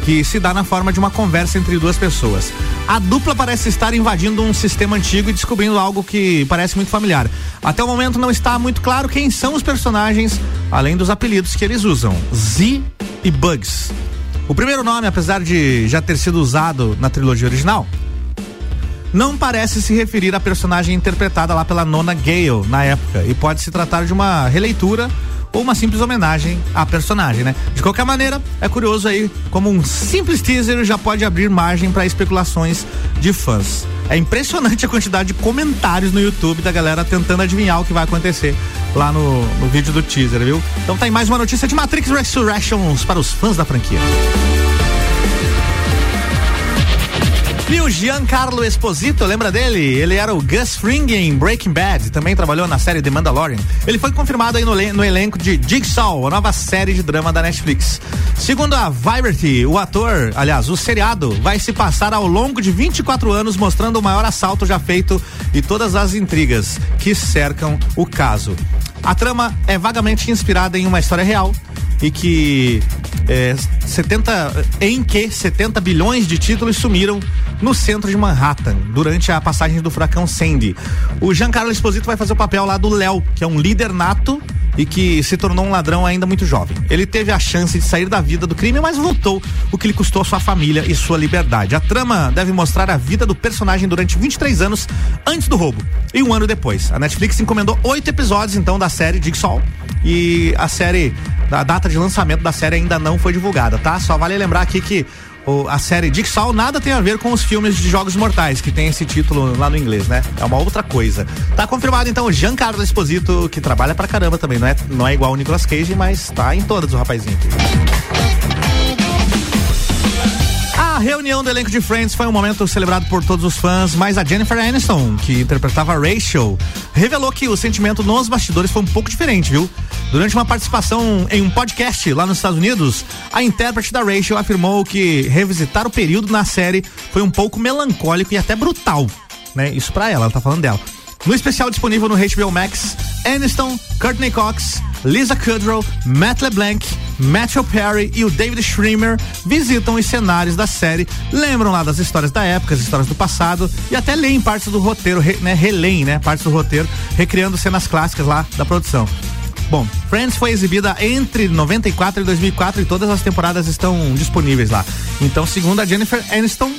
que 0.05 0.25
se 0.25 0.41
dá 0.41 0.53
na 0.53 0.65
forma 0.65 0.93
de 0.93 0.99
uma 0.99 1.11
conversa 1.11 1.59
entre 1.59 1.79
duas 1.79 1.97
pessoas. 1.97 2.53
A 2.87 2.99
dupla 2.99 3.35
parece 3.35 3.69
estar 3.69 3.95
invadindo 3.95 4.43
um 4.43 4.53
sistema 4.53 4.97
antigo 4.97 5.31
e 5.31 5.33
descobrindo 5.33 5.79
algo 5.79 6.03
que 6.03 6.45
parece 6.47 6.77
muito 6.77 6.89
familiar. 6.89 7.29
Até 7.63 7.83
o 7.85 7.87
momento 7.87 8.19
não 8.19 8.31
está 8.31 8.59
muito 8.59 8.81
claro 8.81 9.09
quem 9.09 9.31
são 9.31 9.55
os 9.55 9.63
personagens, 9.63 10.41
além 10.71 10.97
dos 10.97 11.11
apelidos 11.11 11.55
que 11.55 11.65
eles 11.65 11.85
usam: 11.85 12.17
Z 12.35 12.83
e 13.23 13.31
Bugs. 13.31 13.93
O 14.49 14.55
primeiro 14.55 14.83
nome, 14.83 15.07
apesar 15.07 15.41
de 15.41 15.87
já 15.87 16.03
ter 16.03 16.17
sido 16.19 16.41
usado 16.41 16.97
na 17.01 17.09
trilogia 17.09 17.47
original, 17.47 17.87
não 19.13 19.37
parece 19.37 19.83
se 19.83 19.95
referir 19.95 20.35
à 20.35 20.41
personagem 20.41 20.95
interpretada 20.95 21.55
lá 21.55 21.65
pela 21.65 21.85
nona 21.85 22.15
Gale 22.15 22.67
na 22.69 22.85
época 22.85 23.25
e 23.25 23.35
pode 23.35 23.61
se 23.61 23.71
tratar 23.71 24.05
de 24.05 24.13
uma 24.13 24.49
releitura 24.49 25.09
ou 25.53 25.63
uma 25.63 25.75
simples 25.75 26.01
homenagem 26.01 26.59
à 26.75 26.87
personagem, 26.87 27.45
né? 27.45 27.55
De 27.75 27.83
qualquer 27.83 28.05
maneira, 28.05 28.41
é 28.61 28.69
curioso 28.69 29.09
aí 29.09 29.31
como 29.51 29.69
um 29.71 29.85
simples 29.85 30.41
teaser 30.41 30.85
já 30.85 30.97
pode 30.97 31.25
abrir 31.25 31.49
margem 31.49 31.91
para 31.91 32.07
especulações 32.07 32.87
de 33.21 33.33
fãs. 33.33 33.87
É 34.09 34.17
impressionante 34.17 34.85
a 34.85 34.89
quantidade 34.89 35.29
de 35.29 35.35
comentários 35.35 36.13
no 36.13 36.21
YouTube 36.21 36.63
da 36.63 36.73
galera 36.73 37.05
tentando 37.05 37.43
adivinhar 37.43 37.81
o 37.81 37.85
que 37.85 37.93
vai 37.93 38.05
acontecer 38.05 38.55
lá 38.95 39.13
no, 39.13 39.43
no 39.59 39.69
vídeo 39.69 39.93
do 39.93 40.03
teaser, 40.03 40.41
viu? 40.41 40.63
Então 40.83 40.97
tem 40.97 41.11
mais 41.11 41.29
uma 41.29 41.39
notícia 41.39 41.69
de 41.69 41.75
Matrix 41.75 42.09
Resurrections 42.09 43.05
para 43.05 43.19
os 43.19 43.33
fãs 43.33 43.57
da 43.57 43.65
franquia. 43.65 44.01
E 47.71 47.81
o 47.81 47.89
Giancarlo 47.89 48.65
Esposito, 48.65 49.25
lembra 49.25 49.53
dele? 49.53 49.79
Ele 49.79 50.17
era 50.17 50.35
o 50.35 50.43
Gus 50.43 50.75
Fring 50.75 51.07
em 51.13 51.39
Breaking 51.39 51.73
Bad, 51.73 52.11
também 52.11 52.35
trabalhou 52.35 52.67
na 52.67 52.81
série 52.81 53.01
The 53.01 53.11
Mandalorian. 53.11 53.61
Ele 53.87 53.97
foi 53.97 54.11
confirmado 54.11 54.59
aí 54.59 54.65
no, 54.65 54.75
no 54.75 55.05
elenco 55.05 55.39
de 55.39 55.61
Jigsaw, 55.65 56.27
a 56.27 56.31
nova 56.31 56.53
série 56.53 56.93
de 56.93 57.03
drama 57.05 57.33
da 57.33 57.41
Netflix. 57.41 58.01
Segundo 58.37 58.75
a 58.75 58.89
Variety, 58.89 59.65
o 59.67 59.79
ator, 59.79 60.33
aliás, 60.35 60.69
o 60.69 60.77
seriado, 60.77 61.31
vai 61.43 61.61
se 61.61 61.73
passar 61.73 62.13
ao 62.13 62.27
longo 62.27 62.61
de 62.61 62.73
24 62.73 63.31
anos 63.31 63.57
mostrando 63.57 64.01
o 64.01 64.03
maior 64.03 64.25
assalto 64.25 64.67
já 64.67 64.81
feito 64.81 65.23
e 65.55 65.63
todas 65.63 65.95
as 65.95 66.13
intrigas 66.13 66.81
que 66.99 67.15
cercam 67.15 67.79
o 67.95 68.05
caso. 68.05 68.57
A 69.01 69.15
trama 69.15 69.57
é 69.69 69.79
vagamente 69.79 70.29
inspirada 70.29 70.77
em 70.77 70.89
uma 70.89 70.99
história 70.99 71.23
real 71.23 71.55
e 72.03 72.11
que 72.11 72.83
é, 73.29 73.55
70 73.87 74.65
em 74.81 75.03
que 75.03 75.31
70 75.31 75.81
bilhões 75.81 76.27
de 76.27 76.39
títulos 76.39 76.77
sumiram 76.77 77.21
no 77.61 77.75
centro 77.75 78.11
de 78.11 78.17
Manhattan 78.17 78.77
durante 78.95 79.31
a 79.31 79.41
passagem 79.41 79.81
do 79.81 79.91
furacão 79.91 80.27
Sandy. 80.27 80.75
O 81.21 81.33
Giancarlo 81.35 81.71
Esposito 81.71 82.07
vai 82.07 82.17
fazer 82.17 82.33
o 82.33 82.37
papel 82.37 82.65
lá 82.65 82.77
do 82.77 82.89
Léo, 82.89 83.23
que 83.35 83.45
é 83.45 83.47
um 83.47 83.61
líder 83.61 83.93
nato 83.93 84.43
e 84.77 84.87
que 84.87 85.23
se 85.23 85.37
tornou 85.37 85.67
um 85.67 85.71
ladrão 85.71 86.07
ainda 86.07 86.27
muito 86.27 86.47
jovem. 86.47 86.77
Ele 86.89 87.05
teve 87.05 87.31
a 87.31 87.39
chance 87.39 87.79
de 87.79 87.85
sair 87.85 88.09
da 88.09 88.21
vida 88.21 88.47
do 88.47 88.55
crime, 88.55 88.81
mas 88.81 88.97
voltou, 88.97 89.43
o 89.71 89.77
que 89.77 89.87
lhe 89.87 89.93
custou 89.93 90.25
sua 90.25 90.41
família 90.41 90.85
e 90.87 90.95
sua 90.95 91.19
liberdade. 91.19 91.75
A 91.75 91.81
trama 91.81 92.33
deve 92.35 92.53
mostrar 92.53 92.91
a 92.91 92.97
vida 92.97 93.27
do 93.27 93.35
personagem 93.35 93.89
durante 93.89 94.19
23 94.19 94.63
anos 94.63 94.89
antes 95.27 95.49
do 95.49 95.57
roubo 95.57 95.83
e 96.15 96.23
um 96.23 96.33
ano 96.33 96.47
depois. 96.47 96.91
A 96.93 96.99
Netflix 96.99 97.39
encomendou 97.41 97.79
oito 97.83 98.09
episódios 98.09 98.57
então 98.57 98.79
da 98.79 98.89
série 98.89 99.23
Jigsaw 99.23 99.61
e 100.05 100.55
a 100.57 100.69
série 100.69 101.13
a 101.51 101.65
data 101.65 101.89
de 101.89 101.99
lançamento 101.99 102.43
da 102.43 102.53
série 102.53 102.77
ainda 102.77 102.99
não 103.01 103.19
foi 103.19 103.33
divulgada, 103.33 103.79
tá? 103.79 103.99
Só 103.99 104.17
vale 104.17 104.37
lembrar 104.37 104.61
aqui 104.61 104.81
que 104.81 105.07
o, 105.47 105.69
a 105.69 105.79
série 105.79 106.13
Jigsaw 106.13 106.53
nada 106.53 106.81
tem 106.81 106.93
a 106.93 107.01
ver 107.01 107.19
com 107.19 107.33
os 107.33 107.43
filmes 107.43 107.77
de 107.77 107.89
Jogos 107.89 108.15
Mortais, 108.15 108.61
que 108.61 108.71
tem 108.71 108.89
esse 108.89 109.05
título 109.05 109.57
lá 109.59 109.71
no 109.71 109.77
inglês, 109.77 110.07
né? 110.07 110.23
É 110.39 110.45
uma 110.45 110.59
outra 110.59 110.83
coisa. 110.83 111.27
Tá 111.57 111.67
confirmado 111.67 112.09
então 112.09 112.27
o 112.27 112.33
Giancarlo 112.33 112.83
Esposito, 112.83 113.49
que 113.51 113.61
trabalha 113.61 113.95
pra 113.95 114.07
caramba 114.07 114.39
também, 114.39 114.59
não 114.59 114.67
é, 114.67 114.77
não 114.89 115.09
é 115.09 115.15
igual 115.15 115.33
o 115.33 115.37
Nicolas 115.37 115.67
Cage, 115.67 115.95
mas 115.95 116.31
tá 116.31 116.55
em 116.55 116.63
todas 116.63 116.93
o 116.93 116.97
rapazinho 116.97 117.37
aqui 117.37 118.40
reunião 121.01 121.43
do 121.43 121.49
elenco 121.49 121.71
de 121.71 121.81
Friends 121.81 122.15
foi 122.15 122.27
um 122.27 122.33
momento 122.33 122.69
celebrado 122.69 123.07
por 123.07 123.25
todos 123.25 123.45
os 123.45 123.57
fãs, 123.57 123.95
mas 123.95 124.19
a 124.19 124.25
Jennifer 124.25 124.59
Aniston, 124.59 125.17
que 125.17 125.41
interpretava 125.41 125.95
Rachel, 125.95 126.59
revelou 126.93 127.33
que 127.33 127.49
o 127.49 127.57
sentimento 127.57 128.03
nos 128.03 128.29
bastidores 128.29 128.71
foi 128.71 128.83
um 128.83 128.87
pouco 128.87 129.09
diferente, 129.09 129.51
viu? 129.51 129.69
Durante 130.13 130.35
uma 130.35 130.45
participação 130.45 131.27
em 131.31 131.41
um 131.41 131.51
podcast 131.51 132.13
lá 132.13 132.27
nos 132.27 132.39
Estados 132.39 132.59
Unidos, 132.59 133.05
a 133.33 133.43
intérprete 133.43 133.93
da 133.93 134.03
Rachel 134.03 134.37
afirmou 134.37 134.85
que 134.85 135.23
revisitar 135.23 135.87
o 135.87 135.91
período 135.91 136.33
na 136.33 136.45
série 136.45 136.85
foi 137.13 137.23
um 137.23 137.31
pouco 137.31 137.59
melancólico 137.59 138.35
e 138.35 138.37
até 138.37 138.55
brutal, 138.55 139.07
né? 139.55 139.71
Isso 139.73 139.93
pra 139.93 140.11
ela, 140.11 140.25
ela 140.25 140.33
tá 140.33 140.41
falando 140.41 140.61
dela. 140.61 140.81
No 141.25 141.35
especial 141.35 141.71
disponível 141.71 142.09
no 142.09 142.17
HBO 142.17 142.51
Max, 142.51 142.97
Aniston, 143.25 143.79
Courtney 144.01 144.31
Cox, 144.31 144.83
Lisa 145.05 145.37
Kudrow, 145.37 145.85
Matt 146.05 146.43
LeBlanc, 146.43 146.87
Matthew 147.21 147.65
Perry 147.65 148.11
e 148.15 148.25
o 148.25 148.31
David 148.31 148.63
Schremer 148.63 149.19
visitam 149.45 149.95
os 149.95 150.07
cenários 150.07 150.57
da 150.57 150.67
série, 150.67 151.07
lembram 151.33 151.71
lá 151.71 151.83
das 151.83 151.99
histórias 151.99 152.31
da 152.31 152.43
época, 152.45 152.75
as 152.75 152.81
histórias 152.81 153.09
do 153.09 153.15
passado 153.15 153.71
e 153.91 153.97
até 153.97 154.15
leem 154.15 154.41
partes 154.41 154.69
do 154.69 154.79
roteiro, 154.79 155.21
re, 155.21 155.37
né, 155.41 155.55
releem, 155.55 156.05
né, 156.05 156.19
partes 156.19 156.45
do 156.45 156.51
roteiro, 156.51 156.89
recriando 157.17 157.57
cenas 157.57 157.87
clássicas 157.87 158.27
lá 158.27 158.47
da 158.57 158.65
produção. 158.65 159.07
Bom, 159.71 159.87
Friends 160.09 160.37
foi 160.37 160.51
exibida 160.51 160.97
entre 161.01 161.49
94 161.49 162.23
e 162.23 162.25
2004 162.25 162.83
e 162.83 162.85
todas 162.85 163.09
as 163.09 163.23
temporadas 163.23 163.69
estão 163.69 164.13
disponíveis 164.15 164.71
lá. 164.71 164.85
Então, 165.21 165.47
segundo 165.47 165.81
a 165.81 165.85
Jennifer 165.85 166.25
Aniston, 166.33 166.73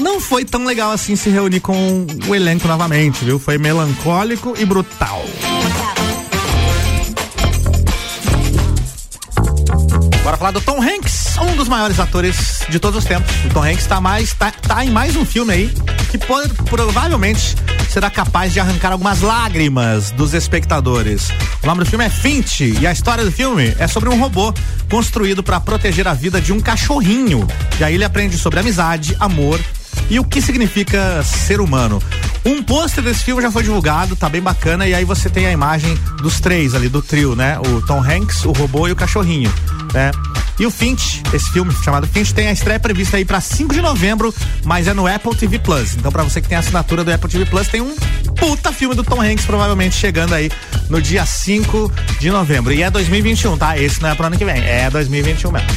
não 0.00 0.18
foi 0.18 0.44
tão 0.44 0.64
legal 0.64 0.90
assim 0.90 1.14
se 1.14 1.28
reunir 1.28 1.60
com 1.60 2.06
o 2.26 2.34
elenco 2.34 2.66
novamente, 2.66 3.22
viu? 3.22 3.38
Foi 3.38 3.58
melancólico 3.58 4.54
e 4.58 4.64
brutal. 4.64 5.22
Falar 10.38 10.52
do 10.52 10.60
Tom 10.60 10.80
Hanks, 10.80 11.36
um 11.38 11.56
dos 11.56 11.66
maiores 11.66 11.98
atores 11.98 12.60
de 12.68 12.78
todos 12.78 12.98
os 12.98 13.04
tempos. 13.04 13.34
O 13.44 13.48
Tom 13.48 13.64
Hanks 13.64 13.86
tá 13.86 14.00
mais 14.00 14.32
tá, 14.34 14.52
tá 14.52 14.84
em 14.84 14.90
mais 14.90 15.16
um 15.16 15.24
filme 15.24 15.52
aí 15.52 15.74
que 16.10 16.16
pode, 16.16 16.54
provavelmente 16.54 17.56
será 17.90 18.08
capaz 18.08 18.52
de 18.52 18.60
arrancar 18.60 18.92
algumas 18.92 19.20
lágrimas 19.20 20.12
dos 20.12 20.34
espectadores. 20.34 21.28
O 21.62 21.66
nome 21.66 21.80
do 21.82 21.86
filme 21.86 22.04
é 22.04 22.08
Fint 22.08 22.60
e 22.60 22.86
a 22.86 22.92
história 22.92 23.24
do 23.24 23.32
filme 23.32 23.74
é 23.80 23.88
sobre 23.88 24.08
um 24.08 24.18
robô 24.18 24.54
construído 24.88 25.42
para 25.42 25.58
proteger 25.58 26.06
a 26.06 26.14
vida 26.14 26.40
de 26.40 26.52
um 26.52 26.60
cachorrinho. 26.60 27.44
E 27.80 27.84
aí 27.84 27.94
ele 27.94 28.04
aprende 28.04 28.38
sobre 28.38 28.60
amizade, 28.60 29.16
amor 29.18 29.58
e 30.08 30.20
o 30.20 30.24
que 30.24 30.40
significa 30.40 31.22
ser 31.24 31.60
humano. 31.60 32.00
Um 32.44 32.62
pôster 32.62 33.02
desse 33.02 33.24
filme 33.24 33.42
já 33.42 33.50
foi 33.50 33.62
divulgado, 33.62 34.14
tá 34.14 34.28
bem 34.28 34.40
bacana, 34.40 34.86
e 34.86 34.94
aí 34.94 35.04
você 35.04 35.28
tem 35.28 35.46
a 35.46 35.52
imagem 35.52 35.94
dos 36.22 36.40
três 36.40 36.74
ali, 36.74 36.88
do 36.88 37.02
trio, 37.02 37.34
né? 37.34 37.58
O 37.58 37.82
Tom 37.82 38.02
Hanks, 38.02 38.44
o 38.44 38.52
robô 38.52 38.88
e 38.88 38.92
o 38.92 38.96
cachorrinho, 38.96 39.52
né? 39.92 40.10
E 40.58 40.66
o 40.66 40.70
Finch, 40.70 41.22
esse 41.32 41.50
filme 41.52 41.72
chamado 41.84 42.06
Finch, 42.08 42.34
tem 42.34 42.48
a 42.48 42.52
estreia 42.52 42.80
prevista 42.80 43.16
aí 43.16 43.24
para 43.24 43.40
5 43.40 43.72
de 43.72 43.80
novembro, 43.80 44.34
mas 44.64 44.88
é 44.88 44.94
no 44.94 45.06
Apple 45.06 45.34
TV 45.36 45.58
Plus. 45.58 45.94
Então, 45.94 46.10
para 46.10 46.24
você 46.24 46.40
que 46.40 46.48
tem 46.48 46.56
a 46.56 46.60
assinatura 46.60 47.04
do 47.04 47.12
Apple 47.12 47.30
TV 47.30 47.46
Plus, 47.46 47.68
tem 47.68 47.80
um 47.80 47.94
puta 48.36 48.72
filme 48.72 48.94
do 48.94 49.04
Tom 49.04 49.22
Hanks 49.22 49.46
provavelmente 49.46 49.94
chegando 49.94 50.34
aí 50.34 50.50
no 50.88 51.00
dia 51.00 51.24
5 51.24 51.92
de 52.18 52.30
novembro. 52.30 52.72
E 52.72 52.82
é 52.82 52.90
2021, 52.90 53.56
tá? 53.56 53.78
Esse 53.78 54.02
não 54.02 54.08
é 54.08 54.14
pro 54.16 54.26
ano 54.26 54.36
que 54.36 54.44
vem, 54.44 54.60
é 54.60 54.90
2021 54.90 55.52
mesmo. 55.52 55.68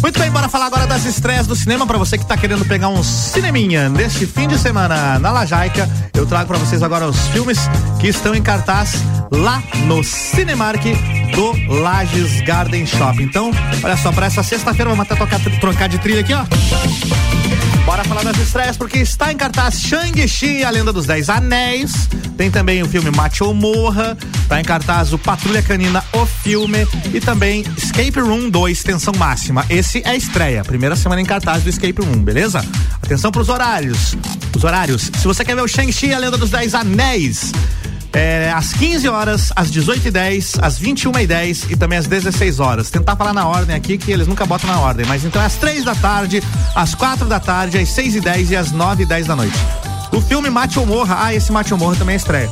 Muito 0.00 0.20
bem, 0.20 0.30
bora 0.30 0.48
falar 0.50 0.66
agora 0.66 0.86
das 0.86 1.06
estreias 1.06 1.46
do 1.46 1.56
cinema 1.56 1.86
para 1.86 1.96
você 1.96 2.18
que 2.18 2.26
tá 2.26 2.36
querendo 2.36 2.64
pegar 2.66 2.88
um 2.90 3.02
cineminha 3.02 3.88
neste 3.88 4.26
fim 4.26 4.46
de 4.46 4.58
semana 4.58 5.18
na 5.18 5.32
Lajaica. 5.32 5.88
Eu 6.12 6.26
trago 6.26 6.46
para 6.46 6.58
vocês 6.58 6.82
agora 6.82 7.08
os 7.08 7.18
filmes 7.28 7.58
que 7.98 8.08
estão 8.08 8.34
em 8.34 8.42
cartaz 8.42 9.02
lá 9.34 9.62
no 9.86 10.02
Cinemark 10.04 10.82
do 11.34 11.74
Lages 11.80 12.40
Garden 12.42 12.86
Shop. 12.86 13.22
Então, 13.22 13.50
olha 13.82 13.96
só, 13.96 14.12
para 14.12 14.26
essa 14.26 14.42
sexta-feira 14.42 14.90
vamos 14.90 15.04
até 15.04 15.16
tocar, 15.16 15.40
trocar 15.60 15.88
de 15.88 15.98
trilha 15.98 16.20
aqui, 16.20 16.32
ó. 16.34 16.44
Bora 17.84 18.02
falar 18.04 18.24
das 18.24 18.38
estreias, 18.38 18.76
porque 18.76 18.98
está 18.98 19.30
em 19.30 19.36
cartaz 19.36 19.80
Shang-Chi, 19.80 20.64
a 20.64 20.70
Lenda 20.70 20.92
dos 20.92 21.04
Dez 21.04 21.28
Anéis. 21.28 22.08
Tem 22.36 22.50
também 22.50 22.82
o 22.82 22.88
filme 22.88 23.10
Macho 23.10 23.52
Morra. 23.52 24.16
Está 24.42 24.58
em 24.58 24.64
cartaz 24.64 25.12
o 25.12 25.18
Patrulha 25.18 25.62
Canina, 25.62 26.02
o 26.12 26.24
filme. 26.24 26.86
E 27.12 27.20
também 27.20 27.62
Escape 27.76 28.20
Room 28.20 28.48
2, 28.48 28.82
tensão 28.82 29.12
máxima. 29.18 29.66
Esse 29.68 30.02
é 30.04 30.10
a 30.10 30.16
estreia, 30.16 30.64
primeira 30.64 30.96
semana 30.96 31.20
em 31.20 31.26
cartaz 31.26 31.62
do 31.62 31.68
Escape 31.68 32.00
Room, 32.00 32.22
beleza? 32.22 32.64
Atenção 33.02 33.30
para 33.30 33.42
os 33.42 33.50
horários. 33.50 34.16
Os 34.56 34.64
horários. 34.64 35.10
Se 35.18 35.26
você 35.26 35.44
quer 35.44 35.54
ver 35.54 35.62
o 35.62 35.68
Shang-Chi, 35.68 36.14
a 36.14 36.18
Lenda 36.18 36.38
dos 36.38 36.50
Dez 36.50 36.74
Anéis. 36.74 37.52
É, 38.14 38.52
às 38.54 38.72
15 38.72 39.08
horas, 39.08 39.52
às 39.56 39.70
18 39.70 40.06
e 40.06 40.10
10 40.10 40.58
às 40.62 40.78
21 40.78 41.18
e 41.18 41.26
10 41.26 41.70
e 41.70 41.76
também 41.76 41.98
às 41.98 42.06
16 42.06 42.60
horas. 42.60 42.88
Tentar 42.88 43.16
falar 43.16 43.32
na 43.32 43.46
ordem 43.46 43.74
aqui 43.74 43.98
que 43.98 44.12
eles 44.12 44.28
nunca 44.28 44.46
botam 44.46 44.70
na 44.70 44.78
ordem, 44.78 45.04
mas 45.06 45.24
então 45.24 45.42
é 45.42 45.46
às 45.46 45.56
3 45.56 45.84
da 45.84 45.94
tarde, 45.96 46.42
às 46.74 46.94
4 46.94 47.26
da 47.26 47.40
tarde, 47.40 47.78
às 47.78 47.88
6 47.88 48.16
e 48.16 48.20
10 48.20 48.50
e 48.52 48.56
às 48.56 48.70
9 48.70 49.02
e 49.02 49.06
10 49.06 49.26
da 49.26 49.34
noite. 49.34 49.58
O 50.12 50.20
filme 50.20 50.48
Mate 50.48 50.78
ou 50.78 50.86
Morra, 50.86 51.18
ah, 51.24 51.34
esse 51.34 51.50
Mate 51.50 51.74
ou 51.74 51.78
Morra 51.78 51.96
também 51.96 52.14
é 52.14 52.16
estreia. 52.16 52.48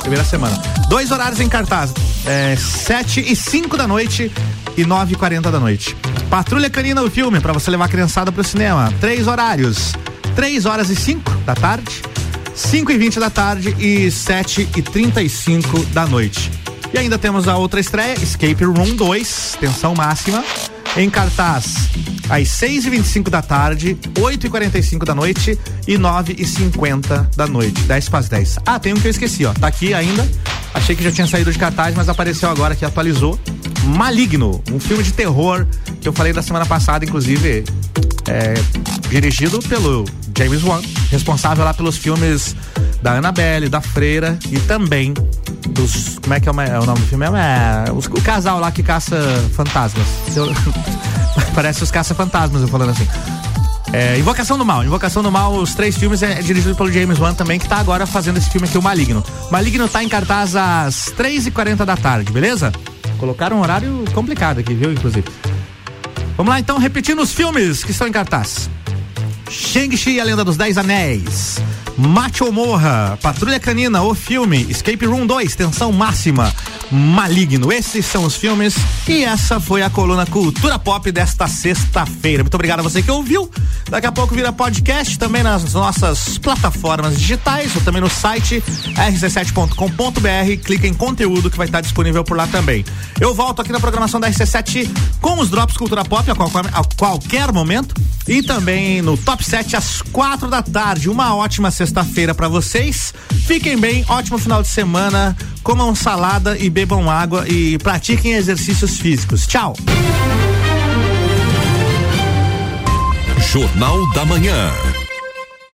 Primeira 0.00 0.22
semana. 0.22 0.54
Dois 0.88 1.10
horários 1.10 1.40
em 1.40 1.48
cartaz: 1.48 1.94
é, 2.26 2.54
7 2.54 3.24
e 3.26 3.34
5 3.34 3.74
da 3.76 3.88
noite 3.88 4.30
e 4.76 4.84
9 4.84 5.14
e 5.14 5.16
40 5.16 5.50
da 5.50 5.58
noite. 5.58 5.96
Patrulha 6.28 6.68
Canina, 6.68 7.02
o 7.02 7.10
filme, 7.10 7.40
para 7.40 7.54
você 7.54 7.70
levar 7.70 7.86
a 7.86 7.88
criançada 7.88 8.30
pro 8.30 8.44
cinema. 8.44 8.92
Três 9.00 9.26
horários. 9.26 9.94
3 10.34 10.66
horas 10.66 10.90
e 10.90 10.96
5 10.96 11.30
da 11.46 11.54
tarde, 11.54 12.02
5 12.56 12.90
e 12.90 12.96
20 12.96 13.20
da 13.20 13.28
tarde 13.28 13.76
e 13.78 14.10
7 14.10 14.66
e 14.74 14.82
35 14.82 15.84
da 15.92 16.06
noite. 16.06 16.50
E 16.92 16.98
ainda 16.98 17.18
temos 17.18 17.46
a 17.46 17.56
outra 17.58 17.78
estreia, 17.78 18.14
Escape 18.14 18.64
Room 18.64 18.96
2, 18.96 19.58
tensão 19.60 19.94
máxima, 19.94 20.42
em 20.96 21.10
cartaz 21.10 21.90
às 22.30 22.48
6 22.48 22.86
e 22.86 22.90
25 22.90 23.30
da 23.30 23.42
tarde, 23.42 23.98
8 24.18 24.46
e 24.46 24.50
45 24.50 25.04
da 25.04 25.14
noite 25.14 25.58
e 25.86 25.98
9 25.98 26.34
e 26.38 26.46
50 26.46 27.30
da 27.36 27.46
noite, 27.46 27.82
10 27.82 28.08
para 28.08 28.18
as 28.20 28.28
10. 28.30 28.58
Ah, 28.64 28.78
tem 28.78 28.94
um 28.94 28.96
que 28.96 29.06
eu 29.06 29.10
esqueci, 29.10 29.44
ó, 29.44 29.52
tá 29.52 29.66
aqui 29.66 29.92
ainda, 29.92 30.26
achei 30.74 30.96
que 30.96 31.04
já 31.04 31.12
tinha 31.12 31.26
saído 31.26 31.52
de 31.52 31.58
cartaz, 31.58 31.94
mas 31.94 32.08
apareceu 32.08 32.48
agora 32.48 32.74
que 32.74 32.86
atualizou, 32.86 33.38
Maligno, 33.84 34.62
um 34.72 34.80
filme 34.80 35.02
de 35.02 35.12
terror 35.12 35.66
que 36.00 36.08
eu 36.08 36.12
falei 36.12 36.32
da 36.32 36.42
semana 36.42 36.66
passada, 36.66 37.04
inclusive, 37.04 37.64
é, 38.28 38.54
dirigido 39.08 39.58
pelo 39.60 40.04
James 40.36 40.62
Wan, 40.62 40.80
responsável 41.10 41.64
lá 41.64 41.72
pelos 41.72 41.96
filmes 41.96 42.54
da 43.02 43.14
Annabelle, 43.14 43.68
da 43.68 43.80
Freira 43.80 44.38
e 44.50 44.58
também 44.60 45.14
dos. 45.68 46.18
Como 46.18 46.34
é 46.34 46.40
que 46.40 46.48
é 46.48 46.52
o, 46.52 46.60
é 46.60 46.86
nome 46.86 47.00
do 47.00 47.06
filme? 47.06 47.26
É, 47.26 47.92
os, 47.92 48.06
o 48.06 48.22
casal 48.22 48.58
lá 48.58 48.70
que 48.70 48.82
caça 48.82 49.16
fantasmas. 49.52 50.06
Eu, 50.34 50.52
parece 51.54 51.82
os 51.82 51.90
caça-fantasmas, 51.90 52.62
eu 52.62 52.68
falando 52.68 52.90
assim. 52.90 53.06
É, 53.92 54.18
Invocação 54.18 54.58
do 54.58 54.64
Mal. 54.64 54.84
Invocação 54.84 55.22
do 55.22 55.30
Mal, 55.30 55.54
os 55.54 55.74
três 55.74 55.96
filmes 55.96 56.22
é, 56.22 56.32
é 56.32 56.42
dirigido 56.42 56.74
pelo 56.74 56.92
James 56.92 57.18
Wan 57.18 57.34
também, 57.34 57.58
que 57.58 57.68
tá 57.68 57.76
agora 57.76 58.06
fazendo 58.06 58.36
esse 58.36 58.50
filme 58.50 58.66
aqui, 58.66 58.76
o 58.76 58.82
Maligno. 58.82 59.24
Maligno 59.50 59.88
tá 59.88 60.02
em 60.02 60.08
cartaz 60.08 60.56
às 60.56 61.12
3h40 61.16 61.84
da 61.84 61.96
tarde, 61.96 62.32
beleza? 62.32 62.72
Colocaram 63.18 63.58
um 63.58 63.60
horário 63.60 64.04
complicado 64.12 64.58
aqui, 64.58 64.74
viu, 64.74 64.92
inclusive. 64.92 65.24
Vamos 66.36 66.50
lá 66.50 66.60
então, 66.60 66.78
repetindo 66.78 67.22
os 67.22 67.32
filmes 67.32 67.82
que 67.82 67.92
estão 67.92 68.06
em 68.06 68.12
cartaz. 68.12 68.68
Shang-Chi 69.50 70.12
e 70.12 70.20
a 70.20 70.24
Lenda 70.24 70.44
dos 70.44 70.56
Dez 70.56 70.76
Anéis. 70.76 71.56
Macho 71.98 72.52
Morra, 72.52 73.18
Patrulha 73.22 73.58
Canina, 73.58 74.02
o 74.02 74.14
filme, 74.14 74.66
Escape 74.68 75.06
Room 75.06 75.26
2, 75.26 75.56
tensão 75.56 75.90
máxima, 75.90 76.52
Maligno. 76.90 77.72
Esses 77.72 78.04
são 78.04 78.24
os 78.24 78.36
filmes 78.36 78.76
e 79.08 79.24
essa 79.24 79.58
foi 79.58 79.82
a 79.82 79.88
coluna 79.88 80.26
Cultura 80.26 80.78
Pop 80.78 81.10
desta 81.10 81.48
sexta-feira. 81.48 82.42
Muito 82.42 82.54
obrigado 82.54 82.80
a 82.80 82.82
você 82.82 83.02
que 83.02 83.10
ouviu. 83.10 83.50
Daqui 83.88 84.06
a 84.06 84.12
pouco 84.12 84.34
vira 84.34 84.52
podcast 84.52 85.18
também 85.18 85.42
nas 85.42 85.72
nossas 85.72 86.38
plataformas 86.38 87.18
digitais 87.18 87.74
ou 87.74 87.80
também 87.82 88.02
no 88.02 88.10
site 88.10 88.62
rc7.com.br. 88.94 90.62
Clica 90.64 90.86
em 90.86 90.94
conteúdo 90.94 91.50
que 91.50 91.56
vai 91.56 91.66
estar 91.66 91.80
disponível 91.80 92.22
por 92.22 92.36
lá 92.36 92.46
também. 92.46 92.84
Eu 93.18 93.34
volto 93.34 93.62
aqui 93.62 93.72
na 93.72 93.80
programação 93.80 94.20
da 94.20 94.30
RC7 94.30 94.88
com 95.20 95.40
os 95.40 95.48
Drops 95.48 95.76
Cultura 95.76 96.04
Pop 96.04 96.30
a 96.30 96.34
a 96.78 96.84
qualquer 96.96 97.52
momento 97.52 97.94
e 98.28 98.42
também 98.42 99.00
no 99.02 99.16
Top 99.16 99.42
7 99.44 99.76
às 99.76 100.02
quatro 100.02 100.48
da 100.50 100.62
tarde. 100.62 101.08
Uma 101.08 101.34
ótima 101.34 101.70
sexta-feira 101.86 102.34
para 102.34 102.48
vocês. 102.48 103.14
Fiquem 103.46 103.78
bem, 103.78 104.04
ótimo 104.08 104.38
final 104.38 104.60
de 104.60 104.68
semana. 104.68 105.36
Comam 105.62 105.94
salada 105.94 106.58
e 106.58 106.68
bebam 106.68 107.08
água 107.08 107.46
e 107.48 107.78
pratiquem 107.78 108.34
exercícios 108.34 108.98
físicos. 108.98 109.46
Tchau. 109.46 109.74
Jornal 113.52 114.12
da 114.12 114.24
Manhã. 114.24 114.95